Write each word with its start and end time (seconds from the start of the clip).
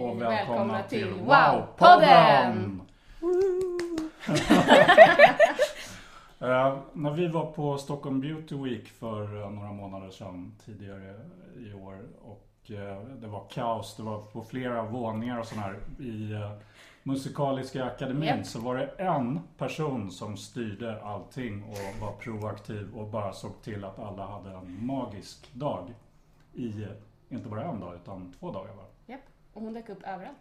Och 0.00 0.20
välkomna, 0.20 0.82
till 0.82 1.12
Wow-podden! 1.14 2.80
Eh, 6.42 6.78
när 6.92 7.10
vi 7.10 7.28
var 7.28 7.52
på 7.52 7.78
Stockholm 7.78 8.20
Beauty 8.20 8.56
Week 8.56 8.88
för 8.88 9.42
eh, 9.42 9.50
några 9.50 9.72
månader 9.72 10.10
sedan 10.10 10.54
tidigare 10.64 11.20
i 11.56 11.72
år 11.74 11.98
och 12.22 12.70
eh, 12.70 13.02
det 13.02 13.26
var 13.26 13.44
kaos, 13.50 13.96
det 13.96 14.02
var 14.02 14.18
på 14.18 14.42
flera 14.42 14.82
våningar 14.82 15.38
och 15.38 15.46
sådär 15.46 15.78
i 15.98 16.32
eh, 16.32 16.52
Musikaliska 17.02 17.84
akademin 17.84 18.28
Japp. 18.28 18.46
så 18.46 18.60
var 18.60 18.76
det 18.76 18.86
en 18.86 19.40
person 19.58 20.10
som 20.10 20.36
styrde 20.36 21.02
allting 21.02 21.62
och 21.62 22.00
var 22.00 22.12
proaktiv 22.12 22.94
och 22.94 23.06
bara 23.06 23.32
såg 23.32 23.62
till 23.62 23.84
att 23.84 23.98
alla 23.98 24.26
hade 24.26 24.50
en 24.50 24.86
magisk 24.86 25.54
dag 25.54 25.94
i, 26.54 26.82
eh, 26.82 26.88
inte 27.28 27.48
bara 27.48 27.64
en 27.64 27.80
dag 27.80 27.94
utan 27.94 28.34
två 28.38 28.50
dagar 28.52 28.74
var 28.74 28.84
det. 29.06 29.12
Och 29.52 29.62
hon 29.62 29.74
dök 29.74 29.88
upp 29.88 30.02
överallt. 30.02 30.36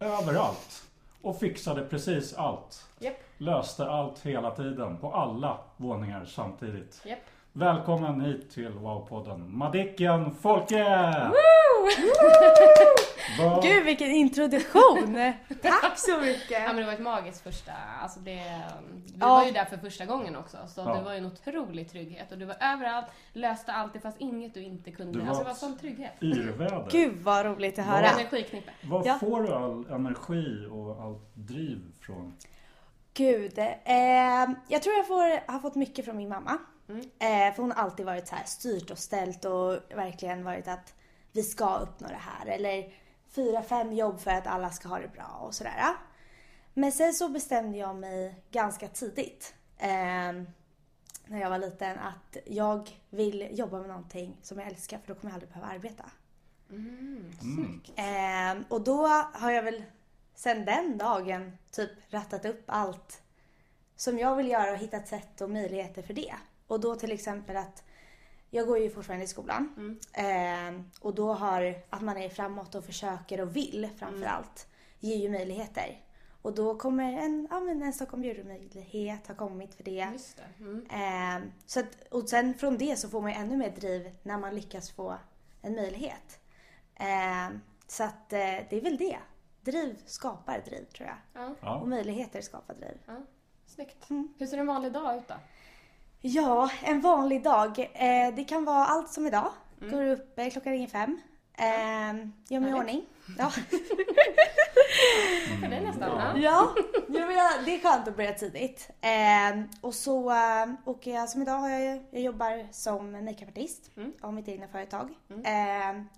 Överallt. 0.00 0.82
Och 1.22 1.38
fixade 1.38 1.82
precis 1.84 2.34
allt. 2.34 2.86
Japp, 2.98 3.14
Löste 3.38 3.90
allt 3.90 4.18
hela 4.26 4.50
tiden 4.50 4.96
på 4.98 5.12
alla 5.12 5.58
våningar 5.76 6.24
samtidigt. 6.24 7.02
japp. 7.04 7.18
Välkommen 7.52 8.20
hit 8.20 8.50
till 8.50 8.68
Wow-podden 8.72 9.48
Madicken 9.48 10.34
Folke! 10.34 11.30
Vad- 13.38 13.62
Gud 13.62 13.84
vilken 13.84 14.10
introduktion! 14.10 15.32
Tack 15.62 15.98
så 15.98 16.10
Ja 16.10 16.20
mycket! 16.20 16.62
men 16.66 16.76
det 16.76 16.84
var 16.84 16.92
ett 16.92 17.00
magiskt 17.00 17.42
första, 17.42 17.72
alltså 18.02 18.20
det, 18.20 18.60
du 19.06 19.12
Ja. 19.20 19.26
var 19.28 19.44
ju 19.44 19.50
där 19.50 19.64
för 19.64 19.76
första 19.76 20.04
gången 20.06 20.36
också 20.36 20.56
så 20.68 20.80
Ja. 20.80 20.94
det 20.94 21.02
var 21.02 21.12
ju 21.12 21.18
en 21.18 21.26
otrolig 21.26 21.90
trygghet 21.90 22.32
och 22.32 22.38
du 22.38 22.44
var 22.44 22.56
överallt, 22.60 23.06
löste 23.32 23.72
allt, 23.72 23.92
det 23.92 24.00
fanns 24.00 24.16
inget 24.18 24.54
du 24.54 24.62
inte 24.62 24.90
kunde, 24.90 25.12
Du 25.12 25.20
var 25.20 25.26
alltså 25.28 25.42
det 25.44 25.48
var 25.48 25.56
sån 25.56 25.78
trygghet. 25.78 26.12
Yrväder. 26.22 26.88
Gud 26.90 27.16
vad 27.18 27.46
roligt 27.46 27.78
att 27.78 27.84
höra. 27.84 28.06
Energiknippe. 28.10 28.70
Var 28.82 29.02
Ja. 29.06 29.18
får 29.18 29.42
du 29.42 29.52
all 29.54 29.86
energi 29.90 30.66
och 30.70 31.02
allt 31.02 31.34
driv 31.34 31.80
från? 32.00 32.34
Gud, 33.14 33.58
eh, 33.58 33.66
jag 34.68 34.82
tror 34.82 34.96
jag 34.96 35.06
får, 35.06 35.52
har 35.52 35.58
fått 35.58 35.74
mycket 35.74 36.04
från 36.04 36.16
min 36.16 36.28
mamma. 36.28 36.58
Eh, 37.18 37.54
för 37.54 37.56
hon 37.62 37.72
har 37.72 37.82
alltid 37.84 38.06
varit 38.06 38.28
så 38.28 38.34
här 38.34 38.44
styrt 38.44 38.90
och 38.90 38.98
ställt 38.98 39.44
och 39.44 39.76
verkligen 39.94 40.44
varit 40.44 40.68
att 40.68 40.94
vi 41.32 41.42
ska 41.42 41.76
uppnå 41.78 42.08
det 42.08 42.14
här. 42.20 42.46
Eller 42.54 42.84
fyra, 43.30 43.62
fem 43.62 43.92
jobb 43.92 44.20
för 44.20 44.30
att 44.30 44.46
alla 44.46 44.70
ska 44.70 44.88
ha 44.88 44.98
det 44.98 45.08
bra 45.08 45.40
och 45.40 45.54
sådär. 45.54 45.96
Men 46.74 46.92
sen 46.92 47.14
så 47.14 47.28
bestämde 47.28 47.78
jag 47.78 47.96
mig 47.96 48.34
ganska 48.50 48.88
tidigt. 48.88 49.54
Eh, 49.78 50.32
när 51.26 51.40
jag 51.40 51.50
var 51.50 51.58
liten 51.58 51.98
att 51.98 52.36
jag 52.46 52.90
vill 53.10 53.48
jobba 53.58 53.78
med 53.78 53.88
någonting 53.88 54.36
som 54.42 54.58
jag 54.58 54.68
älskar 54.68 54.98
för 54.98 55.08
då 55.08 55.14
kommer 55.14 55.30
jag 55.30 55.34
aldrig 55.34 55.52
behöva 55.52 55.72
arbeta. 55.72 56.04
Mm. 56.70 57.32
Ehm, 57.96 58.64
och 58.68 58.80
då 58.80 59.06
har 59.32 59.50
jag 59.50 59.62
väl 59.62 59.82
sen 60.34 60.64
den 60.64 60.98
dagen 60.98 61.56
typ 61.70 61.90
rattat 62.08 62.44
upp 62.44 62.64
allt 62.66 63.22
som 63.96 64.18
jag 64.18 64.36
vill 64.36 64.50
göra 64.50 64.72
och 64.72 64.78
hittat 64.78 65.08
sätt 65.08 65.40
och 65.40 65.50
möjligheter 65.50 66.02
för 66.02 66.14
det. 66.14 66.34
Och 66.66 66.80
då 66.80 66.94
till 66.94 67.12
exempel 67.12 67.56
att 67.56 67.84
jag 68.50 68.66
går 68.66 68.78
ju 68.78 68.90
fortfarande 68.90 69.24
i 69.24 69.28
skolan. 69.28 69.98
Ehm, 70.12 70.90
och 71.00 71.14
då 71.14 71.32
har 71.32 71.74
att 71.90 72.02
man 72.02 72.16
är 72.16 72.28
framåt 72.28 72.74
och 72.74 72.84
försöker 72.84 73.40
och 73.40 73.56
vill 73.56 73.88
framför 73.98 74.26
allt 74.26 74.66
ger 75.00 75.16
ju 75.16 75.30
möjligheter. 75.30 76.00
Och 76.42 76.54
då 76.54 76.78
kommer 76.78 77.12
en, 77.12 77.48
ja, 77.50 77.60
men 77.60 77.82
en 77.82 77.92
Stockholm 77.92 78.22
Beauty-möjlighet 78.22 79.26
har 79.26 79.34
kommit 79.34 79.74
för 79.74 79.84
det. 79.84 80.08
Just 80.12 80.36
det. 80.36 80.64
Mm. 80.64 80.86
Ehm, 80.90 81.50
så 81.66 81.80
att, 81.80 82.02
och 82.10 82.28
sen 82.28 82.54
från 82.54 82.78
det 82.78 82.96
så 82.98 83.08
får 83.08 83.20
man 83.20 83.30
ju 83.30 83.36
ännu 83.36 83.56
mer 83.56 83.70
driv 83.70 84.10
när 84.22 84.38
man 84.38 84.54
lyckas 84.54 84.90
få 84.90 85.16
en 85.62 85.74
möjlighet. 85.74 86.40
Ehm, 86.94 87.60
så 87.86 88.04
att 88.04 88.32
eh, 88.32 88.38
det 88.38 88.72
är 88.72 88.80
väl 88.80 88.96
det. 88.96 89.18
Driv 89.60 89.96
skapar 90.06 90.62
driv 90.66 90.84
tror 90.84 91.08
jag. 91.08 91.54
Ja, 91.62 91.74
Och 91.80 91.88
möjligheter 91.88 92.40
skapar 92.40 92.74
driv. 92.74 92.98
ja. 93.06 93.16
Snyggt. 93.66 94.10
Mm. 94.10 94.34
Hur 94.38 94.46
ser 94.46 94.58
en 94.58 94.66
vanlig 94.66 94.92
dag 94.92 95.16
ut 95.16 95.28
då? 95.28 95.34
Ja, 96.20 96.70
en 96.82 97.00
vanlig 97.00 97.42
dag. 97.42 97.78
Eh, 97.94 98.34
det 98.34 98.44
kan 98.44 98.64
vara 98.64 98.84
allt 98.86 99.10
som 99.10 99.26
idag. 99.26 99.52
Går 99.90 100.04
upp 100.06 100.38
eh, 100.38 100.50
klockan 100.50 100.72
ringer 100.72 100.86
fem. 100.88 101.20
Ehm, 101.54 102.32
gör 102.48 102.60
mig 102.60 102.70
i 102.70 102.74
ordning. 102.74 103.06
Ja. 103.38 103.50
För 105.60 105.68
dig 105.70 105.80
nästan. 105.80 106.40
Ja. 106.42 106.74
Jag- 107.08 107.64
det 107.64 107.74
är 107.74 107.80
skönt 107.82 108.08
att 108.08 108.16
börja 108.16 108.32
tidigt. 108.32 108.90
Ehm, 109.00 109.68
och 109.80 109.94
så 109.94 110.30
eh, 110.30 110.66
åker 110.84 111.14
jag, 111.14 111.28
som 111.28 111.42
idag 111.42 111.58
har 111.58 111.68
jag, 111.68 112.04
jag 112.10 112.22
jobbar 112.22 112.72
som 112.72 113.12
makeupartist. 113.24 113.90
Mm. 113.96 114.12
Jag 114.20 114.26
har 114.28 114.32
mitt 114.32 114.48
egna 114.48 114.68
företag. 114.68 115.10
Ehm, 115.44 116.08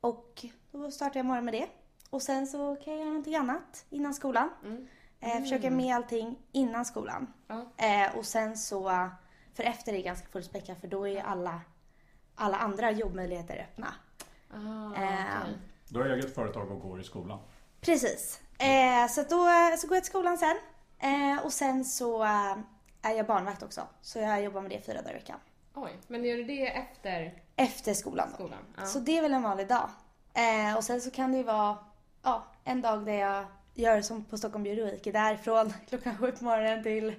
och 0.00 0.44
då 0.72 0.90
startar 0.90 1.18
jag 1.20 1.26
morgonen 1.26 1.44
med 1.44 1.54
det. 1.54 1.66
Och 2.10 2.22
sen 2.22 2.46
så 2.46 2.76
kan 2.76 2.92
jag 2.92 3.00
göra 3.00 3.08
någonting 3.08 3.36
annat 3.36 3.84
innan 3.90 4.14
skolan. 4.14 4.50
Mm. 4.64 4.88
Eh, 5.22 5.40
försöka 5.40 5.70
med 5.70 5.96
allting 5.96 6.38
innan 6.52 6.84
skolan. 6.84 7.32
Ja. 7.46 7.66
Eh, 7.76 8.16
och 8.16 8.26
sen 8.26 8.56
så, 8.58 9.08
för 9.54 9.62
efter 9.62 9.92
är 9.92 9.96
det 9.96 10.02
ganska 10.02 10.26
fullspäckat 10.28 10.80
för 10.80 10.88
då 10.88 11.08
är 11.08 11.22
alla, 11.22 11.60
alla 12.34 12.56
andra 12.56 12.90
jobbmöjligheter 12.90 13.56
öppna. 13.70 13.94
Ah, 14.54 14.90
okej. 14.90 15.58
Du 15.88 15.98
har 16.00 16.06
eget 16.06 16.34
företag 16.34 16.70
och 16.70 16.80
går 16.80 17.00
i 17.00 17.04
skolan. 17.04 17.38
Precis. 17.80 18.40
Eh, 18.58 19.08
så 19.08 19.20
då 19.22 19.46
så 19.78 19.86
går 19.88 19.96
jag 19.96 20.04
till 20.04 20.10
skolan 20.10 20.38
sen. 20.38 20.56
Eh, 20.98 21.44
och 21.44 21.52
sen 21.52 21.84
så 21.84 22.22
eh, 22.24 22.56
är 23.02 23.12
jag 23.16 23.26
barnvakt 23.26 23.62
också. 23.62 23.82
Så 24.02 24.18
jag 24.18 24.42
jobbar 24.42 24.60
med 24.60 24.70
det 24.70 24.86
fyra 24.86 25.02
dagar 25.02 25.10
i 25.10 25.14
veckan. 25.14 25.38
Oj, 25.74 25.92
men 26.08 26.24
gör 26.24 26.36
du 26.36 26.44
det 26.44 26.66
efter 26.76 27.42
Efter 27.56 27.94
skolan 27.94 28.28
då. 28.30 28.34
skolan? 28.34 28.58
Ja. 28.76 28.84
Så 28.86 28.98
det 28.98 29.18
är 29.18 29.22
väl 29.22 29.34
en 29.34 29.42
vanlig 29.42 29.68
dag. 29.68 29.88
Eh, 30.34 30.76
och 30.76 30.84
sen 30.84 31.00
så 31.00 31.10
kan 31.10 31.32
det 31.32 31.38
ju 31.38 31.44
vara 31.44 31.76
ja, 32.22 32.44
en 32.64 32.82
dag 32.82 33.04
där 33.06 33.12
jag 33.12 33.44
gör 33.74 34.00
som 34.00 34.24
på 34.24 34.38
Stockholm 34.38 34.64
Beauty 34.64 34.82
Week. 34.82 35.06
Är 35.06 35.12
där 35.12 35.36
från 35.36 35.72
klockan 35.88 36.16
sju 36.16 36.32
på 36.32 36.44
morgonen 36.44 36.82
till 36.82 37.14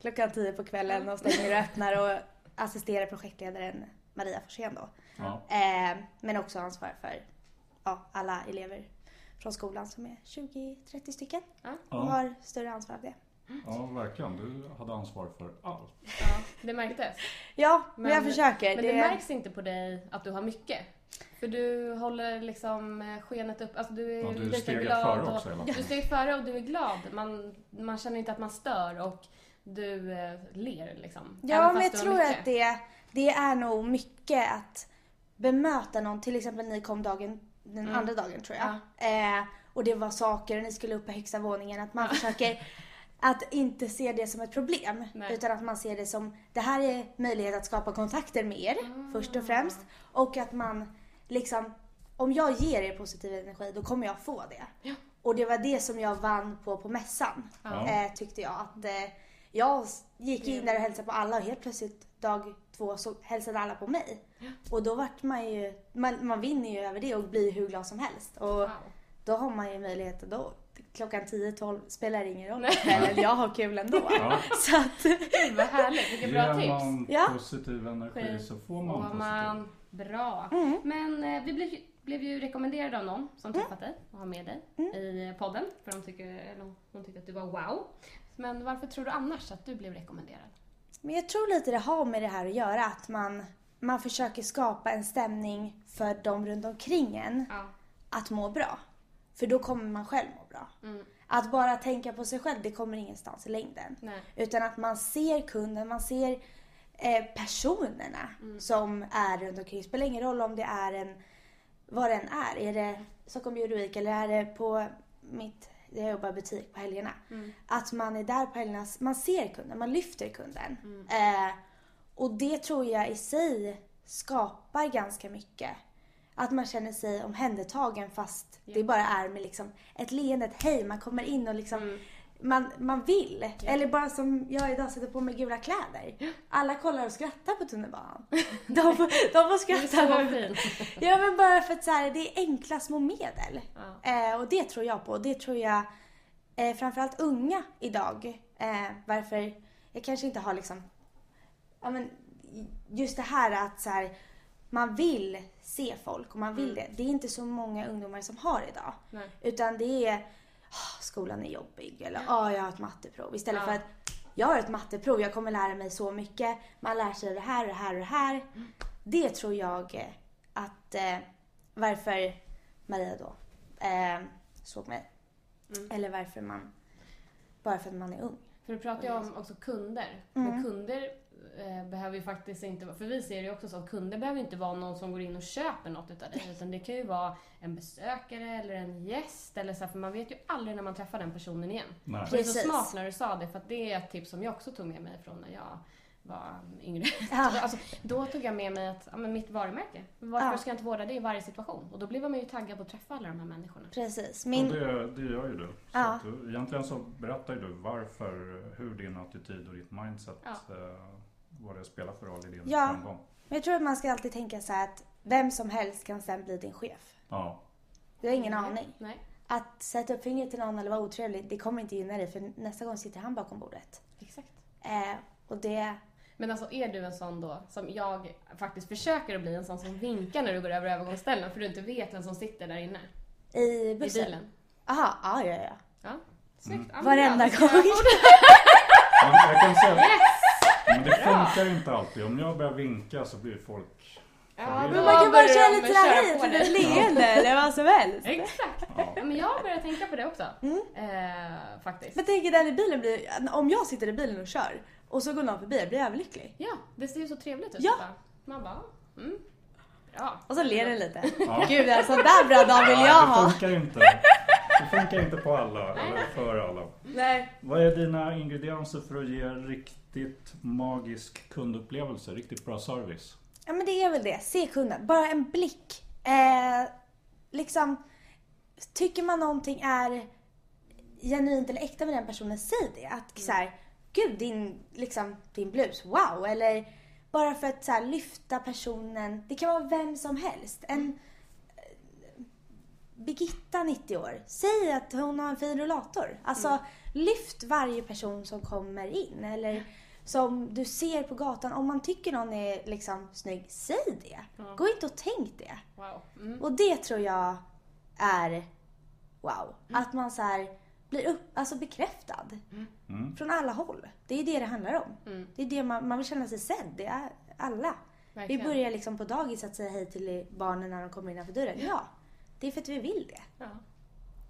klockan 0.00 0.30
tio 0.30 0.52
på 0.52 0.64
kvällen 0.64 1.08
och 1.08 1.18
stänger 1.18 1.50
och 1.50 1.64
öppnar 1.64 2.02
och 2.02 2.18
assisterar 2.54 3.06
projektledaren 3.06 3.84
Maria 4.14 4.40
Forsén 4.40 4.74
då. 4.74 4.88
Ja. 5.16 5.42
Eh, 5.48 5.96
men 6.20 6.36
också 6.36 6.58
ansvarar 6.58 6.94
för 7.00 7.22
ja, 7.84 8.10
alla 8.12 8.42
elever 8.48 8.84
från 9.38 9.52
skolan 9.52 9.86
som 9.86 10.06
är 10.06 10.16
20-30 10.24 11.10
stycken. 11.10 11.42
Ja. 11.62 11.76
Och 11.88 12.06
har 12.06 12.34
större 12.42 12.70
ansvar 12.72 12.96
av 12.96 13.02
det. 13.02 13.14
ja, 13.66 13.86
verkligen. 13.86 14.36
Du 14.36 14.68
hade 14.78 14.92
ansvar 14.92 15.28
för 15.38 15.54
allt. 15.62 15.92
ja, 16.20 16.42
det 16.62 16.72
märktes. 16.72 17.16
Ja, 17.54 17.82
men, 17.96 18.12
jag 18.12 18.24
försöker. 18.24 18.76
Men 18.76 18.84
det, 18.84 18.92
märks 18.92 19.30
inte 19.30 19.50
på 19.50 19.62
dig 19.62 20.06
att 20.10 20.24
du 20.24 20.30
har 20.30 20.42
mycket. 20.42 20.78
För 21.40 21.48
du 21.48 21.92
håller 21.94 22.40
liksom 22.40 23.02
eh, 23.02 23.20
skenet 23.20 23.60
upp. 23.60 23.76
Alltså 23.76 23.92
du 23.92 24.20
är 24.20 24.24
Ja, 24.24 24.30
du 24.30 24.52
steget 24.52 24.82
glad. 24.82 25.02
före 25.02 25.22
och, 25.22 25.36
också 25.36 25.48
hela 25.50 25.64
du 25.64 25.72
är 25.72 25.82
steget 25.82 26.08
före 26.08 26.34
och 26.34 26.44
du 26.44 26.56
är 26.56 26.60
glad. 26.60 26.98
Man, 27.12 27.54
man 27.70 27.98
känner 27.98 28.18
inte 28.18 28.32
att 28.32 28.38
man 28.38 28.50
stör 28.50 29.00
och 29.00 29.26
du 29.64 30.12
eh, 30.12 30.40
ler 30.52 30.94
liksom. 31.02 31.40
Ja, 31.42 31.56
Även 31.56 31.74
men 31.74 31.82
jag 31.82 31.92
tror 31.92 32.14
mycket. 32.14 32.38
att 32.38 32.44
det, 32.44 32.78
det 33.12 33.28
är 33.28 33.54
nog 33.54 33.84
mycket 33.84 34.52
att 34.52 34.88
bemöta 35.36 36.00
någon. 36.00 36.20
Till 36.20 36.36
exempel 36.36 36.66
ni 36.66 36.80
kom 36.80 37.02
dagen, 37.02 37.40
den 37.62 37.88
andra 37.88 38.14
dagen 38.14 38.40
tror 38.40 38.58
jag. 38.58 38.70
Eh, 39.38 39.44
och 39.72 39.84
det 39.84 39.94
var 39.94 40.10
saker 40.10 40.56
och 40.56 40.62
ni 40.62 40.72
skulle 40.72 40.94
upp 40.94 41.06
på 41.06 41.12
högsta 41.12 41.38
våningen. 41.38 41.80
Att 41.80 41.94
man 41.94 42.08
försöker 42.08 42.58
Att 43.24 43.52
inte 43.54 43.88
se 43.88 44.12
det 44.12 44.26
som 44.26 44.40
ett 44.40 44.52
problem. 44.52 45.04
Nej. 45.14 45.34
Utan 45.34 45.52
att 45.52 45.62
man 45.62 45.76
ser 45.76 45.96
det 45.96 46.06
som, 46.06 46.36
det 46.52 46.60
här 46.60 46.80
är 46.80 47.04
möjlighet 47.16 47.54
att 47.56 47.66
skapa 47.66 47.92
kontakter 47.92 48.44
med 48.44 48.60
er 48.60 48.76
först 49.12 49.36
och 49.36 49.46
främst. 49.46 49.80
Och 50.12 50.36
att 50.36 50.52
man 50.52 50.94
liksom, 51.32 51.74
om 52.16 52.32
jag 52.32 52.52
ger 52.52 52.82
er 52.82 52.96
positiv 52.98 53.34
energi 53.34 53.72
då 53.74 53.82
kommer 53.82 54.06
jag 54.06 54.20
få 54.20 54.42
det. 54.50 54.90
Och 55.22 55.34
det 55.36 55.44
var 55.44 55.58
det 55.58 55.80
som 55.82 55.98
jag 56.00 56.14
vann 56.16 56.58
på 56.64 56.76
på 56.76 56.88
mässan. 56.88 57.48
Ja. 57.62 57.88
Eh, 57.88 58.12
tyckte 58.12 58.40
jag. 58.40 58.52
Att 58.52 58.84
eh, 58.84 58.90
jag 59.52 59.86
gick 60.18 60.48
in 60.48 60.66
där 60.66 60.74
och 60.74 60.80
hälsade 60.80 61.06
på 61.06 61.12
alla 61.12 61.36
och 61.36 61.42
helt 61.42 61.60
plötsligt 61.60 62.06
dag 62.20 62.54
två 62.76 62.96
så 62.96 63.14
hälsade 63.22 63.58
alla 63.58 63.74
på 63.74 63.86
mig. 63.86 64.22
Och 64.70 64.82
då 64.82 64.94
vart 64.94 65.22
man 65.22 65.48
ju, 65.50 65.72
man, 65.92 66.26
man 66.26 66.40
vinner 66.40 66.70
ju 66.70 66.78
över 66.78 67.00
det 67.00 67.14
och 67.14 67.24
blir 67.28 67.52
hur 67.52 67.68
glad 67.68 67.86
som 67.86 67.98
helst. 67.98 68.36
Och 68.36 68.48
Wow. 68.48 68.70
då 69.24 69.36
har 69.36 69.50
man 69.50 69.72
ju 69.72 69.78
möjlighet 69.78 70.22
att 70.22 70.30
då, 70.30 70.52
klockan 70.92 71.20
10-12 71.22 71.80
spelar 71.88 72.24
ingen 72.24 72.48
roll 72.48 72.66
kvällen, 72.70 73.16
jag 73.22 73.30
har 73.34 73.54
kul 73.54 73.78
ändå. 73.78 73.98
Ja. 74.10 74.38
Så 74.58 74.76
att, 74.76 75.02
Gud 75.02 75.56
vad 75.56 75.66
härligt, 75.66 76.12
vilket 76.12 76.30
bra 76.32 76.46
Ger 76.46 76.54
tips. 76.54 76.68
man 76.68 77.06
Ja. 77.08 77.28
positiv 77.32 77.86
energi 77.88 78.38
så 78.38 78.54
får 78.66 78.82
man 78.82 79.02
Får 79.02 79.08
positiv. 79.08 79.68
Bra. 79.92 80.48
Mm. 80.52 80.78
Men 80.84 81.24
eh, 81.24 81.42
vi 81.44 81.52
blev, 81.52 81.70
blev 82.02 82.22
ju 82.22 82.40
rekommenderade 82.40 82.98
av 82.98 83.04
någon 83.04 83.28
som 83.36 83.50
Mm. 83.50 83.60
träffat 83.62 83.80
dig 83.80 83.94
och 84.10 84.18
har 84.18 84.26
med 84.26 84.46
dig 84.46 84.62
i 85.30 85.34
podden. 85.38 85.64
För 85.84 85.92
de 85.92 86.02
tycker, 86.02 86.26
eller 86.26 86.74
hon 86.92 87.04
tyckte 87.04 87.20
att 87.20 87.26
du 87.26 87.32
var 87.32 87.46
wow. 87.46 87.86
Men 88.36 88.64
varför 88.64 88.86
tror 88.86 89.04
du 89.04 89.10
annars 89.10 89.52
att 89.52 89.66
du 89.66 89.74
blev 89.74 89.94
rekommenderad? 89.94 90.40
men 91.04 91.14
jag 91.14 91.28
tror 91.28 91.54
lite 91.54 91.70
det 91.70 91.78
har 91.78 92.04
med 92.04 92.22
det 92.22 92.28
här 92.28 92.46
att 92.46 92.54
göra, 92.54 92.84
att 92.84 93.08
man, 93.08 93.44
man 93.80 94.00
försöker 94.00 94.42
skapa 94.42 94.90
en 94.92 95.04
stämning 95.04 95.82
för 95.88 96.16
de 96.24 96.46
runt 96.46 96.64
omkring 96.64 97.16
en 97.16 97.46
Ja. 97.50 97.66
att 98.10 98.30
må 98.30 98.50
bra. 98.50 98.78
För 99.34 99.46
då 99.46 99.58
kommer 99.58 99.84
man 99.84 100.06
själv 100.06 100.28
må 100.38 100.46
bra. 100.48 100.68
Mm. 100.82 101.04
Att 101.26 101.50
bara 101.50 101.76
tänka 101.76 102.12
på 102.12 102.24
sig 102.24 102.38
själv, 102.38 102.58
det 102.62 102.70
kommer 102.70 102.96
ingenstans 102.98 103.46
i 103.46 103.50
längden. 103.50 103.96
Nej. 104.00 104.20
Utan 104.36 104.62
att 104.62 104.76
man 104.76 104.96
ser 104.96 105.40
kunden, 105.48 105.88
man 105.88 106.00
ser 106.00 106.38
eh, 107.02 107.24
personerna 107.34 108.28
som 108.58 109.02
är 109.10 109.38
runt 109.38 109.58
omkring. 109.58 109.80
Det 109.80 109.88
spelar 109.88 110.06
ingen 110.06 110.22
roll 110.22 110.40
om 110.40 110.56
det 110.56 110.62
är 110.62 110.92
en, 110.92 111.14
vad 111.86 112.10
det 112.10 112.14
än 112.14 112.28
är. 112.28 112.58
Är 112.58 112.72
det 112.72 113.04
Stockholm 113.26 113.54
Bjurvik 113.54 113.96
eller 113.96 114.12
är 114.12 114.28
det 114.28 114.44
på 114.44 114.86
mitt, 115.20 115.68
där 115.90 116.02
jag 116.02 116.10
jobbar 116.10 116.32
butik 116.32 116.72
på 116.72 116.80
helgerna. 116.80 117.12
Att 117.66 117.92
man 117.92 118.16
är 118.16 118.24
där 118.24 118.46
på 118.46 118.58
helgerna, 118.58 118.86
man 118.98 119.14
ser 119.14 119.54
kunden, 119.54 119.78
man 119.78 119.92
lyfter 119.92 120.28
kunden. 120.28 120.76
Eh, 121.10 121.54
och 122.14 122.34
det 122.34 122.58
tror 122.58 122.84
jag 122.84 123.10
i 123.10 123.16
sig 123.16 123.80
skapar 124.04 124.86
ganska 124.86 125.30
mycket. 125.30 125.70
Att 126.34 126.50
man 126.50 126.66
känner 126.66 126.92
sig 126.92 127.24
omhändertagen 127.24 128.10
fast 128.10 128.60
det 128.64 128.84
bara 128.84 129.06
är 129.06 129.28
med 129.28 129.42
liksom 129.42 129.72
ett 129.94 130.12
leende, 130.12 130.46
ett 130.46 130.62
hej, 130.62 130.84
man 130.84 131.00
kommer 131.00 131.22
in 131.22 131.48
och 131.48 131.54
liksom 131.54 131.98
man, 132.42 132.72
man 132.78 133.04
vill. 133.04 133.50
Eller 133.64 133.86
bara 133.86 134.08
som 134.10 134.46
jag 134.50 134.70
idag 134.72 134.92
sätter 134.92 135.06
på 135.06 135.20
mig 135.20 135.34
gula 135.34 135.56
kläder. 135.56 136.32
Alla 136.48 136.74
kollar 136.74 137.06
och 137.06 137.12
skrattar 137.12 137.54
på 137.54 137.64
tunnelbanan. 137.64 138.26
De, 138.66 138.82
de 139.32 139.48
får 139.48 139.58
skratta. 139.58 139.82
Ja 141.00 141.16
men 141.16 141.36
bara 141.36 141.62
för 141.62 141.72
att 141.74 141.84
så 141.84 141.90
här, 141.90 142.10
det 142.10 142.18
är 142.18 142.32
enkla 142.48 142.80
små 142.80 142.98
medel. 142.98 143.60
Ja. 144.02 144.10
Eh, 144.30 144.40
och 144.40 144.48
det 144.48 144.64
tror 144.64 144.84
jag 144.86 145.04
på. 145.04 145.18
Det 145.18 145.40
tror 145.40 145.56
jag 145.56 145.82
eh, 146.56 146.74
framförallt 146.76 147.20
unga 147.20 147.62
idag. 147.80 148.40
Eh, 148.58 148.86
varför 149.06 149.54
jag 149.92 150.04
kanske 150.04 150.26
inte 150.26 150.40
har 150.40 150.54
liksom, 150.54 150.82
ja 151.82 151.90
men 151.90 152.10
just 152.90 153.16
det 153.16 153.22
här 153.22 153.66
att 153.66 153.80
så 153.80 153.90
här, 153.90 154.10
man 154.70 154.94
vill 154.94 155.38
se 155.62 155.94
folk 156.04 156.30
och 156.30 156.36
man 156.40 156.54
vill 156.54 156.74
det. 156.74 156.86
Det 156.96 157.02
är 157.02 157.06
inte 157.06 157.28
så 157.28 157.44
många 157.44 157.86
ungdomar 157.86 158.20
som 158.20 158.36
har 158.36 158.62
idag. 158.68 158.92
Nej. 159.10 159.28
Utan 159.42 159.78
det 159.78 160.06
är, 160.06 160.14
"Ah, 160.14 160.18
skolan 161.12 161.42
är 161.42 161.50
jobbig 161.50 162.02
eller 162.02 162.20
ah, 162.28 162.50
jag 162.52 162.62
har 162.62 162.68
ett 162.68 162.78
matteprov. 162.78 163.34
Istället 163.34 163.62
Ja. 163.62 163.66
för 163.66 163.74
att 163.74 163.82
jag 164.34 164.46
har 164.46 164.58
ett 164.58 164.68
matteprov, 164.68 165.20
jag 165.20 165.34
kommer 165.34 165.50
lära 165.50 165.74
mig 165.74 165.90
så 165.90 166.10
mycket. 166.10 166.58
Man 166.80 166.96
lär 166.96 167.12
sig 167.12 167.34
det 167.34 167.40
här 167.40 167.60
och 167.62 167.68
det 167.68 167.74
här 167.74 167.92
och 167.94 167.98
det 167.98 168.04
här. 168.04 168.44
Det 169.04 169.28
tror 169.28 169.54
jag 169.54 170.12
att 170.52 170.94
eh, 170.94 171.18
varför 171.74 172.40
Maria 172.86 173.16
då 173.16 173.36
eh, 173.86 174.20
såg 174.62 174.88
mig. 174.88 175.10
Eller 175.90 176.10
varför 176.10 176.40
man, 176.40 176.72
bara 177.62 177.78
för 177.78 177.90
att 177.90 177.96
man 177.96 178.12
är 178.12 178.20
ung. 178.22 178.38
För 178.66 178.72
du 178.72 178.78
pratar 178.78 179.02
ju 179.08 179.14
om 179.14 179.36
också 179.36 179.54
kunder. 179.54 180.24
Mm. 180.34 180.48
Men 180.48 180.62
kunder 180.62 181.10
eh, 181.58 181.90
behöver 181.90 182.16
ju 182.16 182.22
faktiskt 182.22 182.62
inte 182.62 182.84
vara, 182.84 182.96
för 182.96 183.04
vi 183.04 183.22
ser 183.22 183.36
det 183.36 183.42
ju 183.42 183.52
också 183.52 183.68
så 183.68 183.76
att 183.76 183.90
kunder 183.90 184.18
behöver 184.18 184.40
inte 184.40 184.56
vara 184.56 184.74
någon 184.74 184.98
som 184.98 185.12
går 185.12 185.20
in 185.20 185.36
och 185.36 185.42
köper 185.42 185.90
något 185.90 186.10
utav 186.10 186.30
dig. 186.30 186.42
Utan 186.50 186.70
det 186.70 186.78
kan 186.78 186.94
ju 186.94 187.04
vara 187.04 187.36
en 187.60 187.74
besökare 187.74 188.50
eller 188.50 188.74
en 188.74 189.04
gäst 189.04 189.56
eller 189.56 189.74
så 189.74 189.84
här, 189.84 189.92
för 189.92 189.98
man 189.98 190.12
vet 190.12 190.30
ju 190.30 190.36
aldrig 190.46 190.76
när 190.76 190.82
man 190.82 190.94
träffar 190.94 191.18
den 191.18 191.32
personen 191.32 191.70
igen. 191.70 191.86
Nej. 192.04 192.26
Det 192.30 192.38
är 192.38 192.42
så 192.42 192.52
Precis. 192.52 192.62
smart 192.62 192.94
när 192.94 193.04
du 193.04 193.12
sa 193.12 193.36
det, 193.36 193.48
för 193.48 193.58
att 193.58 193.68
det 193.68 193.92
är 193.92 193.98
ett 193.98 194.10
tips 194.10 194.30
som 194.30 194.42
jag 194.42 194.54
också 194.54 194.72
tog 194.72 194.86
med 194.86 195.02
mig 195.02 195.18
från 195.24 195.40
när 195.40 195.52
jag 195.52 195.78
var 196.22 196.58
yngre. 196.82 197.04
Ja. 197.30 197.50
Alltså, 197.62 197.76
då 198.02 198.26
tog 198.26 198.44
jag 198.44 198.54
med 198.54 198.72
mig 198.72 198.88
att, 198.88 199.08
ja, 199.10 199.16
men 199.16 199.32
mitt 199.32 199.50
varumärke. 199.50 200.04
Varför 200.18 200.46
Ja. 200.52 200.58
ska 200.58 200.70
jag 200.70 200.74
inte 200.74 200.84
vårda 200.84 201.06
det 201.06 201.12
i 201.14 201.18
varje 201.18 201.42
situation? 201.42 201.88
Och 201.92 201.98
då 201.98 202.06
blir 202.06 202.20
man 202.20 202.34
ju 202.34 202.44
taggad 202.44 202.76
på 202.76 202.82
att 202.82 202.88
träffa 202.88 203.14
alla 203.14 203.28
de 203.28 203.38
här 203.40 203.46
människorna. 203.46 203.86
Precis. 203.94 204.44
Och 204.44 204.50
Min, 204.50 204.68
det, 204.68 205.10
det 205.10 205.22
gör 205.22 205.48
ju 205.48 205.56
du. 205.56 205.66
Så 205.66 205.72
Ja. 205.92 206.18
du. 206.24 206.48
Egentligen 206.50 206.84
så 206.84 206.98
berättar 206.98 207.54
ju 207.54 207.60
du 207.60 207.72
varför, 207.72 208.62
hur 208.78 208.94
din 208.94 209.16
attityd 209.16 209.68
och 209.68 209.74
ditt 209.74 209.90
mindset, 209.90 210.38
Ja. 210.44 210.50
eh, 210.74 211.04
vad 211.60 211.76
det 211.76 211.84
spelar 211.84 212.12
för 212.12 212.26
roll 212.26 212.46
i 212.46 212.50
din 212.50 212.62
Ja. 212.66 212.88
framgång. 212.88 213.18
men 213.48 213.56
jag 213.56 213.64
tror 213.64 213.74
att 213.74 213.82
man 213.82 213.96
ska 213.96 214.12
alltid 214.12 214.32
tänka 214.32 214.60
så 214.60 214.72
här 214.72 214.84
att 214.84 215.04
vem 215.22 215.50
som 215.50 215.70
helst 215.70 216.04
kan 216.06 216.22
sen 216.22 216.44
bli 216.44 216.56
din 216.56 216.72
chef. 216.72 217.14
Ja. 217.28 217.60
Du 218.20 218.28
har 218.28 218.34
ingen 218.34 218.52
Nej. 218.52 218.60
aning. 218.70 218.92
Nej, 218.98 219.18
Att 219.46 219.82
sätta 219.82 220.14
upp 220.14 220.22
fingret 220.22 220.50
till 220.50 220.58
någon 220.58 220.78
eller 220.78 220.90
vara 220.90 221.00
otrevlig, 221.00 221.48
det 221.48 221.58
kommer 221.58 221.82
inte 221.82 221.96
gynna 221.96 222.16
dig 222.16 222.26
för 222.30 222.52
nästa 222.56 222.84
gång 222.84 222.96
sitter 222.96 223.20
han 223.20 223.34
bakom 223.34 223.58
bordet. 223.58 224.02
exakt. 224.20 224.48
Eh, 224.82 225.14
och 225.48 225.56
det... 225.56 225.94
Men 226.42 226.50
alltså 226.50 226.66
är 226.70 226.88
du 226.88 226.98
en 226.98 227.12
sån 227.12 227.40
då, 227.40 227.62
som 227.68 227.90
jag 227.90 228.34
faktiskt 228.58 228.88
försöker 228.88 229.36
att 229.36 229.42
bli, 229.42 229.54
en 229.54 229.64
sån 229.64 229.78
som 229.78 229.98
vinkar 229.98 230.42
när 230.42 230.52
du 230.52 230.60
går 230.60 230.70
över 230.70 230.90
övergångsställen 230.90 231.50
för 231.50 231.60
du 231.60 231.66
inte 231.66 231.80
vet 231.80 232.14
vem 232.14 232.22
som 232.22 232.34
sitter 232.34 232.66
där 232.66 232.76
inne 232.76 232.98
I 233.52 233.60
i 233.60 233.94
bussen? 234.00 234.24
bilen? 234.24 234.52
Aha, 234.86 235.18
ja, 235.22 235.44
ja, 235.44 235.56
ja. 235.56 235.76
Ja, 236.02 236.10
snyggt. 236.58 236.90
Men 236.94 237.04
Varenda 237.04 237.44
gång. 237.48 237.68
Jag 239.22 239.60
kan 239.60 239.74
säga, 239.74 240.04
men 240.86 241.02
det 241.02 241.14
funkar 241.14 241.66
inte 241.70 241.92
alltid. 241.92 242.24
Om 242.24 242.38
jag 242.38 242.56
börjar 242.58 242.72
vinka 242.72 243.24
så 243.24 243.36
blir 243.36 243.58
folk 243.66 244.20
Ja. 244.56 244.88
Men 244.92 245.04
man 245.04 245.14
kan 245.14 245.32
bara 245.32 245.48
köra 245.48 245.68
lite 245.68 245.94
såhär 245.94 246.38
på 246.38 246.44
hej, 246.44 246.62
ett 246.62 246.82
leende 246.82 247.24
eller 247.24 247.54
vad 247.54 247.74
som 247.74 247.86
helst. 247.86 248.26
Exakt. 248.26 248.84
Ja. 248.96 249.12
Ja, 249.16 249.24
men 249.24 249.36
jag 249.36 249.62
börjar 249.62 249.78
tänka 249.78 250.06
på 250.06 250.16
det 250.16 250.26
också. 250.26 250.44
Mm. 250.62 250.82
Eh, 250.94 251.82
faktiskt. 251.84 252.16
Men 252.16 252.24
tänk 252.24 252.52
den 252.52 252.66
i 252.66 252.72
bilen 252.72 253.00
blir, 253.00 253.20
om 253.52 253.70
jag 253.70 253.86
sitter 253.86 254.06
i 254.06 254.12
bilen 254.12 254.40
och 254.40 254.46
kör 254.46 254.82
och 255.12 255.22
så 255.22 255.32
går 255.32 255.42
någon 255.42 255.58
förbi, 255.58 255.78
jag 255.78 255.88
blir 255.88 255.98
överlycklig. 255.98 256.54
Ja, 256.58 256.76
det 256.96 257.08
ser 257.08 257.20
ju 257.20 257.28
så 257.28 257.36
trevligt 257.36 257.74
ut. 257.74 257.80
Ja. 257.80 257.94
Man 258.44 258.62
bara, 258.62 258.82
mm. 259.16 259.36
Bra. 260.16 260.40
Och 260.46 260.56
så 260.56 260.62
ler 260.62 260.86
den 260.86 260.98
lite. 260.98 261.22
Ja. 261.38 261.66
Gud, 261.68 261.88
en 261.88 262.04
sån 262.04 262.16
där 262.16 262.48
bra 262.48 262.64
dag 262.64 262.86
vill 262.86 262.98
jag 262.98 263.08
Ja, 263.08 263.20
det 263.20 263.26
ha. 263.26 263.50
funkar 263.50 263.76
inte. 263.76 263.98
Det 264.80 264.96
funkar 265.00 265.20
inte 265.24 265.36
på 265.36 265.56
alla, 265.56 265.94
eller 265.94 266.26
för 266.34 266.58
alla. 266.58 266.86
Nej. 267.02 267.52
Vad 267.60 267.82
är 267.82 267.96
dina 267.96 268.36
ingredienser 268.36 269.00
för 269.00 269.22
att 269.22 269.28
ge 269.30 269.44
riktigt 269.48 270.54
magisk 270.60 271.48
kundupplevelse, 271.48 272.30
riktigt 272.30 272.64
bra 272.64 272.78
service? 272.78 273.36
Ja 273.66 273.72
men 273.72 273.86
det 273.86 274.02
är 274.02 274.10
väl 274.10 274.22
det, 274.22 274.42
se 274.42 274.66
kunden. 274.66 275.06
Bara 275.06 275.26
en 275.26 275.50
blick. 275.50 276.04
Eh, 276.24 276.90
liksom, 277.50 278.02
tycker 278.94 279.22
man 279.22 279.40
någonting 279.40 279.80
är 279.80 280.26
genuint 281.22 281.70
eller 281.70 281.80
äkta 281.82 282.06
med 282.06 282.14
den 282.14 282.26
personen, 282.26 282.58
säg 282.58 282.90
det. 282.94 283.06
Att 283.06 283.38
så 283.38 283.52
här, 283.52 283.70
gud 284.12 284.38
din, 284.38 284.80
liksom, 284.92 285.36
din 285.54 285.70
blus, 285.70 286.04
wow. 286.04 286.46
Eller 286.46 286.88
bara 287.30 287.54
för 287.54 287.66
att 287.66 287.84
så 287.84 287.92
här, 287.92 288.06
lyfta 288.06 288.58
personen. 288.58 289.44
Det 289.48 289.54
kan 289.54 289.68
vara 289.68 289.84
vem 289.84 290.16
som 290.16 290.36
helst. 290.36 290.84
En 290.88 291.18
eh, 291.76 292.44
Birgitta, 293.14 293.82
90 293.82 294.16
år, 294.16 294.42
säg 294.46 294.92
att 294.92 295.12
hon 295.12 295.38
har 295.38 295.48
en 295.48 295.56
fin 295.56 295.78
rullator. 295.78 296.40
Alltså 296.44 296.78
lyft 297.14 297.64
varje 297.64 298.02
person 298.02 298.46
som 298.46 298.60
kommer 298.60 299.06
in. 299.06 299.44
Eller 299.44 299.84
som 300.24 300.74
du 300.74 300.84
ser 300.84 301.22
på 301.22 301.34
gatan. 301.34 301.72
Om 301.72 301.86
man 301.86 302.00
tycker 302.00 302.32
någon 302.32 302.52
är 302.52 302.86
liksom 302.86 303.28
snygg, 303.32 303.66
säg 303.68 304.18
det. 304.22 304.64
Gå 304.76 304.88
inte 304.88 305.06
och 305.06 305.16
tänk 305.16 305.58
det. 305.58 305.78
Wow. 305.96 306.22
Mm. 306.40 306.62
Och 306.62 306.72
det 306.72 306.96
tror 306.96 307.20
jag 307.20 307.56
är 308.16 308.64
wow. 309.40 309.74
Att 309.92 310.12
man 310.12 310.30
så 310.30 310.42
här 310.42 310.68
blir 311.12 311.28
upp, 311.28 311.40
alltså 311.54 311.76
bekräftad. 311.76 312.46
Mm. 313.08 313.36
Från 313.36 313.50
alla 313.50 313.72
håll. 313.72 314.06
Det 314.26 314.40
är 314.40 314.44
det 314.44 314.58
det 314.58 314.64
handlar 314.64 314.94
om. 314.94 315.44
Det 315.56 315.62
är 315.62 315.66
det 315.66 315.82
man, 315.82 316.08
man 316.08 316.18
vill 316.18 316.26
känna 316.26 316.46
sig 316.46 316.58
sedd. 316.58 316.92
Det 316.96 317.06
är 317.06 317.30
alla. 317.56 317.94
Verkligen. 318.34 318.60
Vi 318.60 318.68
börjar 318.68 318.90
liksom 318.90 319.18
på 319.18 319.24
dagis 319.24 319.64
att 319.64 319.76
säga 319.76 319.90
hej 319.90 320.06
till 320.10 320.46
barnen 320.50 320.90
när 320.90 321.00
de 321.00 321.10
kommer 321.10 321.32
innanför 321.32 321.52
dörren. 321.52 321.78
Ja, 321.80 322.00
det 322.60 322.66
är 322.66 322.70
för 322.72 322.80
att 322.80 322.88
vi 322.88 322.98
vill 322.98 323.26
det. 323.28 323.40
Ja, 323.64 323.66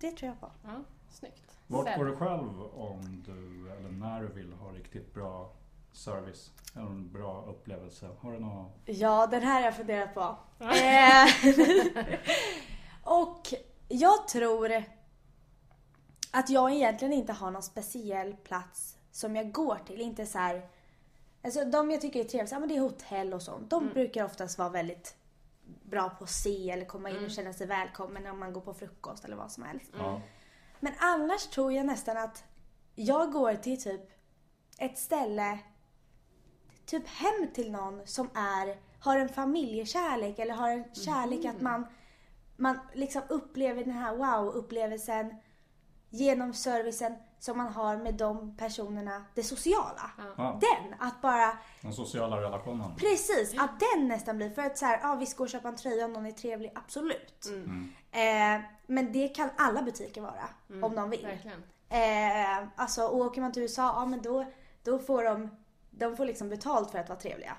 Det 0.01 0.11
tror 0.11 0.29
jag 0.29 0.41
på. 0.41 0.51
ja, 0.65 0.71
snyggt. 1.11 1.57
Vart 1.67 1.97
går 1.97 2.05
du 2.05 2.17
själv 2.17 2.63
om 2.75 3.23
du, 3.27 3.71
eller 3.73 3.91
när 3.91 4.21
du 4.21 4.27
vill 4.27 4.53
ha 4.53 4.71
riktigt 4.73 5.15
bra 5.15 5.53
service? 5.93 6.53
Eller 6.75 6.87
en 6.87 7.13
bra 7.13 7.45
upplevelse? 7.49 8.09
Har 8.21 8.33
du 8.33 8.39
något? 8.41 8.73
Ja, 8.85 9.27
den 9.27 9.43
här 9.43 9.55
har 9.55 9.61
jag 9.63 9.77
funderat 9.77 10.15
på. 10.15 10.37
Eh, 10.59 11.27
och 13.03 13.55
jag 13.89 14.29
tror 14.29 14.85
att 16.35 16.51
jag 16.51 16.73
egentligen 16.73 17.13
inte 17.13 17.33
har 17.33 17.51
någon 17.51 17.63
speciell 17.63 18.37
plats 18.37 18.97
som 19.11 19.37
jag 19.37 19.53
går 19.53 19.79
till. 19.87 20.01
Inte 20.01 20.27
så 20.27 20.39
här, 20.39 20.69
alltså 21.43 21.65
de 21.65 21.91
jag 21.91 22.01
tycker 22.01 22.21
är 22.21 22.25
trevliga, 22.25 22.59
men 22.59 22.69
det 22.69 22.77
är 22.77 22.81
hotell 22.81 23.35
och 23.35 23.43
sånt. 23.43 23.71
De 23.71 23.89
brukar 23.89 24.25
oftast 24.25 24.59
vara 24.59 24.69
väldigt 24.69 25.17
bra 25.83 26.11
på 26.11 26.25
att 26.25 26.31
se 26.31 26.71
eller 26.71 26.85
komma 26.85 27.11
in 27.11 27.25
och 27.25 27.31
känna 27.31 27.53
sig 27.53 27.67
välkommen 27.67 28.23
när 28.23 28.33
man 28.33 28.53
går 28.53 28.61
på 28.61 28.75
frukost 28.75 29.25
eller 29.25 29.37
vad 29.37 29.53
som 29.53 29.63
helst. 29.63 29.91
Ja. 29.99 30.21
Men 30.81 30.93
annars 30.99 31.47
tror 31.47 31.73
jag 31.73 31.87
nästan 31.87 32.17
att 32.17 32.45
jag 32.95 33.33
går 33.33 33.55
till 33.55 33.83
typ 33.83 34.11
ett 34.79 34.99
ställe, 34.99 35.59
typ 36.87 37.09
hem 37.09 37.49
till 37.55 37.73
någon 37.73 38.07
som 38.07 38.31
är, 38.35 38.77
har 38.99 39.19
en 39.19 39.29
familjekärlek 39.29 40.39
eller 40.39 40.55
har 40.55 40.71
en 40.71 40.95
kärlek 40.95 41.45
att 41.45 41.61
man, 41.61 41.87
man 42.57 42.79
liksom 42.95 43.23
upplever 43.29 43.85
den 43.85 43.95
här 43.95 44.17
wow-upplevelsen 44.17 45.37
genom 46.13 46.55
servicen 46.55 47.15
som 47.39 47.59
man 47.59 47.73
har 47.73 47.97
med 47.97 48.15
de 48.15 48.57
personerna, 48.57 49.25
det 49.35 49.43
sociala. 49.43 50.11
Ja. 50.37 50.61
Den, 50.61 50.95
att 51.01 51.23
bara 51.23 51.59
Den 51.81 51.93
sociala 51.93 52.41
relationen. 52.41 52.97
Precis, 52.97 53.55
att 53.59 53.71
den 53.81 54.09
nästan 54.09 54.37
blir. 54.37 54.51
För 54.51 54.63
att 54.63 54.79
så 54.79 54.87
här, 54.87 55.01
ja 55.03 55.15
visst 55.15 55.37
gå 55.37 55.45
och 55.45 55.51
köpa 55.51 55.69
en 55.69 55.77
tröja 55.77 56.05
om 56.05 56.13
någon 56.13 56.27
är 56.27 56.33
trevlig, 56.33 56.73
absolut. 56.75 57.47
Eh, 58.11 58.61
men 58.87 59.13
det 59.13 59.29
kan 59.29 59.51
alla 59.57 59.83
butiker 59.83 60.21
vara, 60.21 60.49
om 60.83 60.95
de 60.95 61.11
vill. 61.11 61.27
Verkligen. 61.27 61.63
Eh, 61.89 62.69
alltså, 62.77 63.03
och 63.03 63.17
åker 63.17 63.41
man 63.41 63.53
till 63.53 63.63
USA, 63.63 63.83
ja 63.83 64.07
men 64.07 64.23
då, 64.23 64.45
då 64.83 64.99
får 64.99 65.25
de, 65.25 65.51
de 65.91 66.17
får 66.17 66.25
liksom 66.25 66.49
betalt 66.49 66.91
för 66.91 66.99
att 66.99 67.09
vara 67.09 67.19
trevliga. 67.19 67.57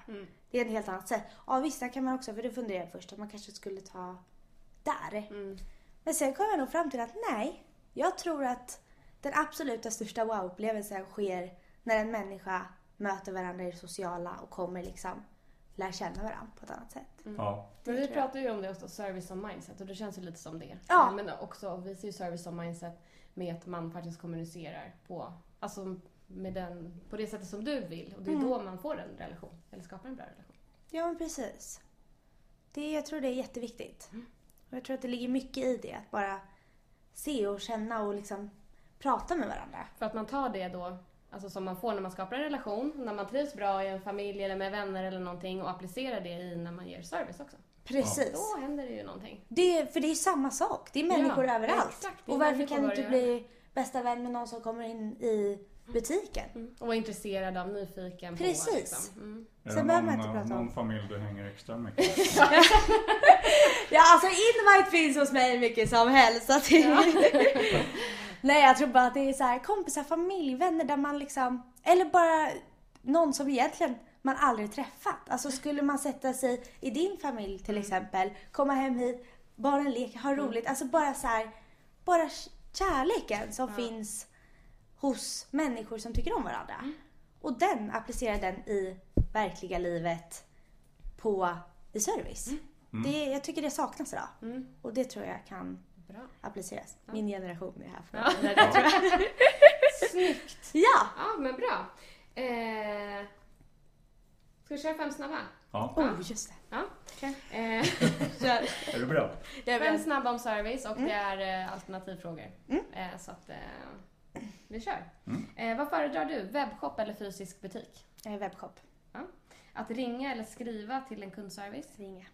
Det 0.51 0.60
är 0.60 0.65
ett 0.65 0.72
helt 0.72 0.88
annat 0.88 1.07
sätt. 1.07 1.24
Ja 1.48 1.60
visst, 1.60 1.79
där 1.79 1.93
kan 1.93 2.03
man 2.03 2.15
också, 2.15 2.33
för 2.33 2.43
det 2.43 2.51
funderade 2.51 2.83
jag 2.83 2.91
först 2.91 3.13
att 3.13 3.19
man 3.19 3.29
kanske 3.29 3.51
skulle 3.51 3.81
ta 3.81 4.17
där. 4.83 5.27
Men 6.03 6.13
sen 6.13 6.33
kom 6.33 6.45
jag 6.45 6.60
nog 6.60 6.72
fram 6.72 6.89
till 6.89 7.00
att 7.00 7.15
nej, 7.31 7.63
jag 7.93 8.17
tror 8.17 8.43
att 8.45 8.81
den 9.21 9.33
absoluta 9.35 9.91
största 9.91 10.25
wow-upplevelsen 10.25 11.05
sker 11.05 11.53
när 11.83 11.95
en 11.97 12.12
människa 12.12 12.65
möter 12.97 13.31
varandra 13.31 13.63
i 13.67 13.71
det 13.71 13.77
sociala 13.77 14.35
och 14.43 14.50
kommer 14.50 14.83
liksom 14.83 15.23
lära 15.75 15.91
känna 15.91 16.23
varandra 16.23 16.51
på 16.59 16.65
ett 16.65 16.71
annat 16.71 16.91
sätt. 16.91 17.25
Ja. 17.38 17.69
Men 17.83 17.95
vi 17.95 18.07
tror 18.07 18.17
jag. 18.17 18.23
pratar 18.23 18.39
ju 18.39 18.50
om 18.51 18.62
det 18.62 18.69
också, 18.69 18.88
service 18.88 19.27
som 19.27 19.47
mindset 19.47 19.81
och 19.81 19.88
det 19.88 19.95
känns 19.95 20.17
ju 20.17 20.21
lite 20.21 20.38
som 20.39 20.59
det. 20.59 20.77
Ja. 20.88 21.12
Men 21.15 21.29
också, 21.29 21.77
vi 21.77 21.95
ser 21.95 22.07
ju 22.07 22.13
service 22.13 22.43
som 22.43 22.57
mindset 22.57 23.00
med 23.33 23.55
att 23.55 23.65
man 23.65 23.91
faktiskt 23.91 24.21
kommunicerar 24.21 24.95
på, 25.07 25.33
alltså 25.59 26.00
med 26.27 26.53
den, 26.53 27.01
på 27.09 27.17
det 27.17 27.27
sättet 27.27 27.47
som 27.47 27.63
du 27.63 27.79
vill. 27.81 28.13
Och 28.17 28.23
det 28.23 28.31
är 28.31 28.35
Mm. 28.35 28.50
då 28.50 28.62
man 28.63 28.77
får 28.79 29.00
en 29.00 29.17
relation, 29.17 29.62
eller 29.71 29.83
skapar 29.83 30.09
en 30.09 30.15
bra 30.15 30.25
relation. 30.25 30.55
Ja 30.89 31.05
men 31.05 31.17
precis. 31.17 31.81
Det, 32.71 32.91
jag 32.91 33.05
tror 33.05 33.21
det 33.21 33.27
är 33.27 33.33
jätteviktigt. 33.33 34.09
Och 34.69 34.77
jag 34.77 34.83
tror 34.83 34.93
att 34.95 35.01
det 35.01 35.07
ligger 35.07 35.27
mycket 35.27 35.63
i 35.65 35.77
det, 35.77 35.93
att 35.93 36.12
bara 36.12 36.39
se 37.13 37.48
och 37.48 37.62
känna 37.62 38.01
och 38.03 38.13
liksom 38.15 38.50
prata 39.00 39.36
med 39.36 39.48
varandra. 39.48 39.88
För 39.98 40.05
att 40.05 40.13
man 40.13 40.25
tar 40.25 40.50
det 40.50 40.67
då, 40.67 40.98
alltså 41.32 41.50
som 41.50 41.63
man 41.63 41.77
får 41.77 41.93
när 41.93 42.01
man 42.01 42.12
skapar 42.12 42.36
en 42.36 42.43
relation, 42.43 42.93
när 42.96 43.13
man 43.13 43.27
trivs 43.27 43.53
bra 43.53 43.84
i 43.84 43.88
en 43.88 44.01
familj 44.01 44.43
eller 44.43 44.55
med 44.55 44.72
vänner 44.72 45.03
eller 45.03 45.20
någonting 45.20 45.62
och 45.62 45.70
applicerar 45.70 46.22
det 46.22 46.29
i 46.29 46.55
när 46.55 46.72
man 46.72 46.88
ger 46.88 47.01
service 47.01 47.39
också. 47.39 47.58
Precis. 47.84 48.32
Då 48.55 48.62
händer 48.62 48.84
det 48.84 48.93
ju 48.93 49.03
någonting. 49.03 49.46
Det, 49.48 49.93
för 49.93 50.00
det 50.00 50.12
är 50.12 50.15
samma 50.15 50.51
sak. 50.51 50.89
Det 50.93 51.00
är 51.00 51.03
människor 51.08 51.46
Ja, 51.46 51.55
överallt. 51.55 51.89
exakt. 51.89 52.27
Är 52.27 52.34
och 52.34 52.39
varför 52.39 52.67
kan 52.67 52.82
du 52.84 52.89
inte 52.89 53.10
bli 53.10 53.48
bästa 53.74 54.03
vän 54.03 54.24
med 54.24 54.32
någon 54.32 54.48
som 54.48 54.62
kommer 54.62 54.84
in 54.84 55.12
i 55.13 55.60
butiken? 55.85 56.75
Och 56.79 56.87
vara 56.87 56.95
intresserad 56.95 57.57
av, 57.57 57.67
nyfiken 57.67 58.37
på. 58.37 58.43
Precis. 58.43 58.75
Liksom. 58.75 59.23
Mm. 59.23 59.45
Är 59.63 59.75
det 59.75 59.83
någon, 59.83 60.41
om- 60.41 60.49
någon 60.49 60.71
familj 60.71 61.07
du 61.09 61.17
hänger 61.17 61.45
extra 61.45 61.77
mycket 61.77 62.35
Ja, 63.91 64.01
alltså 64.13 64.27
invite 64.27 64.91
finns 64.91 65.17
hos 65.17 65.31
mig 65.31 65.59
mycket 65.59 65.89
som 65.89 66.07
helst. 66.09 66.45
Så 66.47 66.53
att 66.53 66.69
det... 66.69 66.87
Nej, 68.41 68.61
jag 68.61 68.77
tror 68.77 68.87
bara 68.87 69.05
att 69.05 69.13
det 69.13 69.29
är 69.29 69.33
så 69.33 69.43
här 69.43 69.59
kompisar, 69.59 70.03
familj, 70.03 70.55
vänner 70.55 70.83
där 70.85 70.97
man 70.97 71.19
liksom... 71.19 71.71
Eller 71.83 72.05
bara 72.05 72.49
någon 73.01 73.33
som 73.33 73.49
egentligen 73.49 73.95
man 74.21 74.35
aldrig 74.39 74.71
träffat. 74.71 75.29
Alltså 75.29 75.51
skulle 75.51 75.81
man 75.81 75.99
sätta 75.99 76.33
sig 76.33 76.63
i 76.81 76.89
din 76.89 77.17
familj 77.21 77.59
till 77.59 77.77
exempel, 77.77 78.29
komma 78.51 78.73
hem 78.73 78.97
hit, 78.97 79.25
barnen 79.55 79.91
leker, 79.91 80.19
ha 80.19 80.35
roligt. 80.35 80.67
Alltså 80.67 80.85
bara 80.85 81.13
så 81.13 81.27
här, 81.27 81.49
bara 82.05 82.29
kärleken 82.73 83.53
som 83.53 83.73
finns 83.73 84.27
hos 85.03 85.48
människor 85.51 85.98
som 85.98 86.13
tycker 86.13 86.36
om 86.38 86.43
varandra. 86.43 86.75
Och 87.41 87.60
den 87.60 87.91
applicerar 87.91 88.38
den 88.41 88.55
i 88.55 89.00
verkliga 89.33 89.77
livet 89.77 90.45
på 91.17 91.50
i 91.93 92.00
service. 92.00 92.50
Det, 93.03 93.25
jag 93.25 93.43
tycker 93.43 93.62
det 93.62 93.72
saknas 93.72 94.13
idag. 94.13 94.27
Och 94.81 94.93
det 94.93 95.03
tror 95.03 95.25
jag 95.25 95.45
kan 95.48 95.83
Bra. 96.07 96.22
appliceras. 96.41 96.98
Min 97.05 97.27
generation 97.27 97.81
är 97.83 97.88
här 97.89 98.01
för 98.12 98.17
Ja. 98.17 98.24
att 98.24 98.43
göra 98.43 98.55
det, 98.55 98.72
tror 98.72 98.86
jag. 99.22 100.10
Snyggt! 100.10 100.69
Ja! 100.74 101.07
Ja, 101.17 101.25
men 101.39 101.55
bra. 101.55 101.86
Eh, 102.43 103.25
ska 104.65 104.75
vi 104.75 104.81
köra 104.81 104.93
fem 104.93 105.12
snabba? 105.12 105.39
Ja. 105.72 105.93
Oh, 105.98 106.22
just 106.29 106.50
det. 106.50 106.55
Ja. 106.69 106.83
Okej. 107.15 107.36
Eh, 107.51 107.83
Kör. 108.41 108.69
Är 108.93 109.00
du? 109.65 109.72
Jag 109.72 109.81
fem 109.81 110.00
snabba 110.00 110.31
om 110.31 110.39
service 110.39 110.86
och 110.86 110.98
det 110.98 111.12
är 111.12 111.62
eh, 111.63 111.74
alternativfrågor. 111.74 112.51
Eh, 112.93 113.17
så 113.19 113.31
att 113.31 113.50
eh, 113.50 113.55
vi 114.67 114.82
kör. 114.82 115.10
Eh, 115.55 115.77
vad 115.77 115.89
föredrar 115.89 116.25
du? 116.25 116.41
Webbshop 116.41 117.00
eller 117.00 117.13
fysisk 117.13 117.62
butik? 117.62 118.05
Eh, 118.25 118.38
Webbshop. 118.38 118.79
Ja. 119.12 119.20
Att 119.74 119.91
ringa 119.91 120.32
eller 120.32 120.43
skriva 120.43 121.01
till 121.01 121.24
en 121.24 121.32
kundservice? 121.32 121.89
Ringa. 121.98 122.25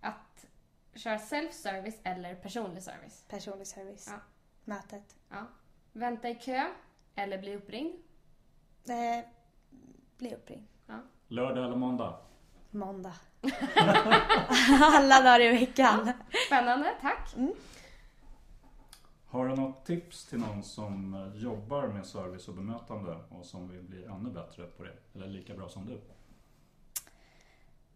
Att 0.00 0.46
köra 0.94 1.18
self-service 1.18 2.00
eller 2.04 2.34
personlig 2.34 2.82
service? 2.82 3.24
Personlig 3.28 3.66
service. 3.66 4.06
Ja. 4.10 4.18
Mötet. 4.64 5.16
Ja. 5.30 5.46
Vänta 5.92 6.28
i 6.28 6.34
kö 6.34 6.66
eller 7.14 7.38
bli 7.38 7.56
uppringd? 7.56 7.94
Eh, 8.88 9.24
bli 10.18 10.34
uppringd. 10.34 10.66
Lördag 11.28 11.64
eller 11.64 11.76
måndag? 11.76 12.18
Måndag. 12.70 13.14
Alla 14.82 15.20
dagar 15.22 15.40
i 15.40 15.48
veckan. 15.48 16.12
Spännande, 16.46 16.94
tack. 17.00 17.34
Har 19.34 19.48
du 19.48 19.56
något 19.56 19.84
tips 19.84 20.24
till 20.26 20.38
någon 20.38 20.62
som 20.62 21.14
eh, 21.14 21.42
jobbar 21.42 21.88
med 21.88 22.06
service 22.06 22.48
och 22.48 22.54
bemötande 22.54 23.18
och 23.28 23.46
som 23.46 23.68
vill 23.68 23.82
bli 23.82 24.04
ännu 24.04 24.30
bättre 24.30 24.66
på 24.66 24.82
det? 24.82 24.96
Eller 25.14 25.26
lika 25.26 25.54
bra 25.54 25.68
som 25.68 25.86
du? 25.86 26.00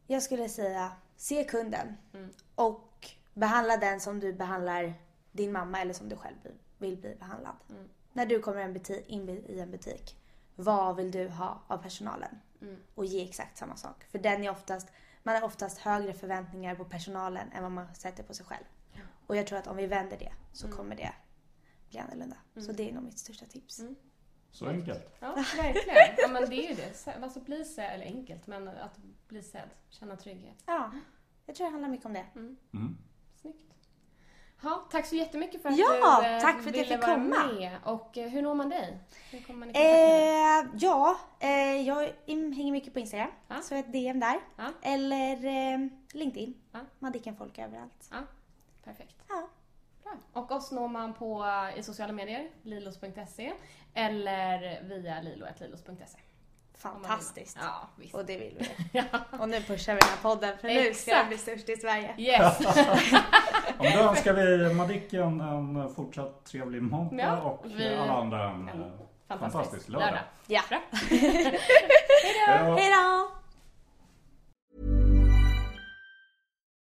Jag 0.07 0.23
skulle 0.23 0.49
säga, 0.49 0.93
se 1.17 1.45
kunden. 1.45 1.97
Mm. 2.15 2.31
Och 2.55 3.11
behandla 3.35 3.77
den 3.77 4.01
som 4.01 4.21
du 4.21 4.33
behandlar 4.33 4.95
din 5.33 5.53
mamma 5.53 5.81
eller 5.81 5.95
som 5.95 6.09
du 6.09 6.17
själv 6.17 6.37
vill 6.79 6.97
bli 6.97 7.17
behandlad. 7.19 7.55
Mm. 7.71 7.89
När 8.13 8.27
du 8.27 8.41
kommer 8.41 8.91
in 9.07 9.29
i 9.29 9.59
en 9.61 9.71
butik, 9.71 10.17
vad 10.57 10.97
vill 10.97 11.11
du 11.11 11.29
ha 11.29 11.63
av 11.67 11.79
personalen? 11.79 12.41
Mm. 12.61 12.77
Och 12.95 13.05
ge 13.05 13.25
exakt 13.25 13.57
samma 13.57 13.77
sak. 13.77 14.05
För 14.05 14.19
den 14.19 14.45
är 14.45 14.51
oftast, 14.51 14.89
man 15.23 15.35
har 15.35 15.43
oftast 15.43 15.79
högre 15.79 16.13
förväntningar 16.13 16.75
på 16.75 16.85
personalen 16.85 17.53
än 17.53 17.63
vad 17.63 17.73
man 17.73 17.95
sätter 17.95 18.23
på 18.23 18.35
sig 18.35 18.47
själv. 18.47 18.65
Och 19.27 19.37
jag 19.37 19.47
tror 19.47 19.59
att 19.59 19.67
om 19.67 19.77
vi 19.77 19.87
vänder 19.87 20.19
det 20.19 20.33
så 20.53 20.67
Mm. 20.67 20.77
kommer 20.77 20.97
det 20.97 21.13
bli 21.91 21.99
annorlunda. 21.99 22.37
Så 22.57 22.73
det 22.73 22.89
är 22.89 22.93
nog 22.93 23.05
mitt 23.05 23.19
största 23.19 23.47
tips. 23.47 23.81
Så 24.51 24.67
enkelt. 24.67 25.17
Ja, 25.21 25.35
verkligen. 25.57 26.15
Ja, 26.19 26.29
men 26.29 26.51
det 26.51 26.57
är 26.67 26.69
ju 26.69 26.75
det. 26.75 27.23
Alltså 27.23 27.41
bli 27.41 27.65
sedd, 27.65 27.91
eller 27.95 28.05
enkelt, 28.07 28.47
men 28.47 28.69
att 28.69 28.99
bli 29.29 29.43
sedd. 29.43 29.69
Känna 29.91 30.17
trygghet. 30.17 30.63
Ja, 30.67 30.91
jag 31.47 31.57
tror 31.57 31.67
det 31.67 31.71
handlar 31.71 31.89
mycket 31.89 32.07
om 32.07 32.13
det. 32.13 32.27
Mm. 32.35 32.57
Snyggt. 33.41 33.65
Ja, 34.63 34.87
tack 34.91 35.07
så 35.07 35.15
jättemycket 35.15 35.63
för 35.63 35.69
att 35.69 35.79
Ja, 35.79 36.21
du 36.23 36.27
eh, 36.29 36.41
tack 36.41 36.63
för 36.63 36.71
att 36.71 36.77
jag 36.77 36.83
ville 36.85 36.97
fick 36.99 37.07
vara 37.07 37.15
komma. 37.15 37.47
med. 37.53 37.79
Och 37.85 38.19
eh, 38.19 38.29
hur 38.29 38.43
når 38.43 38.55
man 38.55 38.69
dig? 38.69 38.99
Hur 39.31 39.41
kommer 39.41 39.59
man 39.59 39.71
i 39.71 39.73
kontakt 39.73 39.89
med 39.89 39.99
dig? 40.01 40.65
Eh, 40.65 40.67
ja, 40.79 41.19
eh, 41.41 41.81
jag 41.89 42.13
hänger 42.55 42.73
mycket 42.73 42.93
på 42.93 42.99
Instagram. 43.01 43.31
Ja. 43.49 43.61
Så 43.63 43.75
ett 43.75 43.93
DM 43.93 44.21
där. 44.21 44.41
Ja. 44.57 44.65
Eller 44.83 45.45
eh, 45.45 45.89
LinkedIn. 46.13 46.55
Ja. 46.73 46.79
Madicken 46.99 47.37
folk 47.37 47.59
överallt. 47.59 48.09
Ja, 48.11 48.19
perfekt. 48.85 49.17
Ja. 49.29 49.49
Och 50.33 50.51
oss 50.51 50.71
når 50.73 50.89
man 50.89 51.15
på 51.15 51.45
eh, 51.45 51.79
i 51.79 51.83
sociala 51.83 52.13
medier, 52.13 52.49
lilos.se 52.63 53.53
eller 53.95 54.83
via 54.83 55.21
lilo.lilos.se. 55.21 56.19
Fantastiskt. 56.79 57.59
Ja, 57.61 57.89
visst. 57.97 58.15
Och 58.15 58.25
det 58.27 58.39
vill 58.39 58.57
vi. 58.93 59.03
Och 59.41 59.49
nu 59.49 59.61
pushar 59.63 59.95
vi 59.95 60.01
den 60.01 60.09
här 60.09 60.23
podden 60.23 60.59
för 60.59 60.69
nu 60.69 60.95
ska 60.95 61.15
den 61.15 61.29
bli 61.29 61.39
störst 61.39 61.69
i 61.69 61.77
Sverige. 61.77 62.15
Yes! 62.19 62.57
Ja, 62.61 62.97
men 63.79 63.93
då 63.99 63.99
önskar 64.11 64.33
vi 64.33 64.75
Madicken 64.75 65.41
en 65.41 65.95
fortsatt 65.95 66.45
trevlig 66.45 66.83
måndag 66.83 67.23
Ja, 67.25 67.41
och 67.43 67.65
vi- 67.67 67.97
alla 67.97 68.13
andra 68.13 68.51
en 68.51 68.69
en 68.69 68.83
eh, 68.83 68.87
Fantastisk, 69.29 69.53
fantastisk 69.53 69.89
lördag. 69.89 70.19
Ja. 70.47 70.61
Bra. 70.69 70.81
Hej 72.77 72.91
då! 72.91 73.38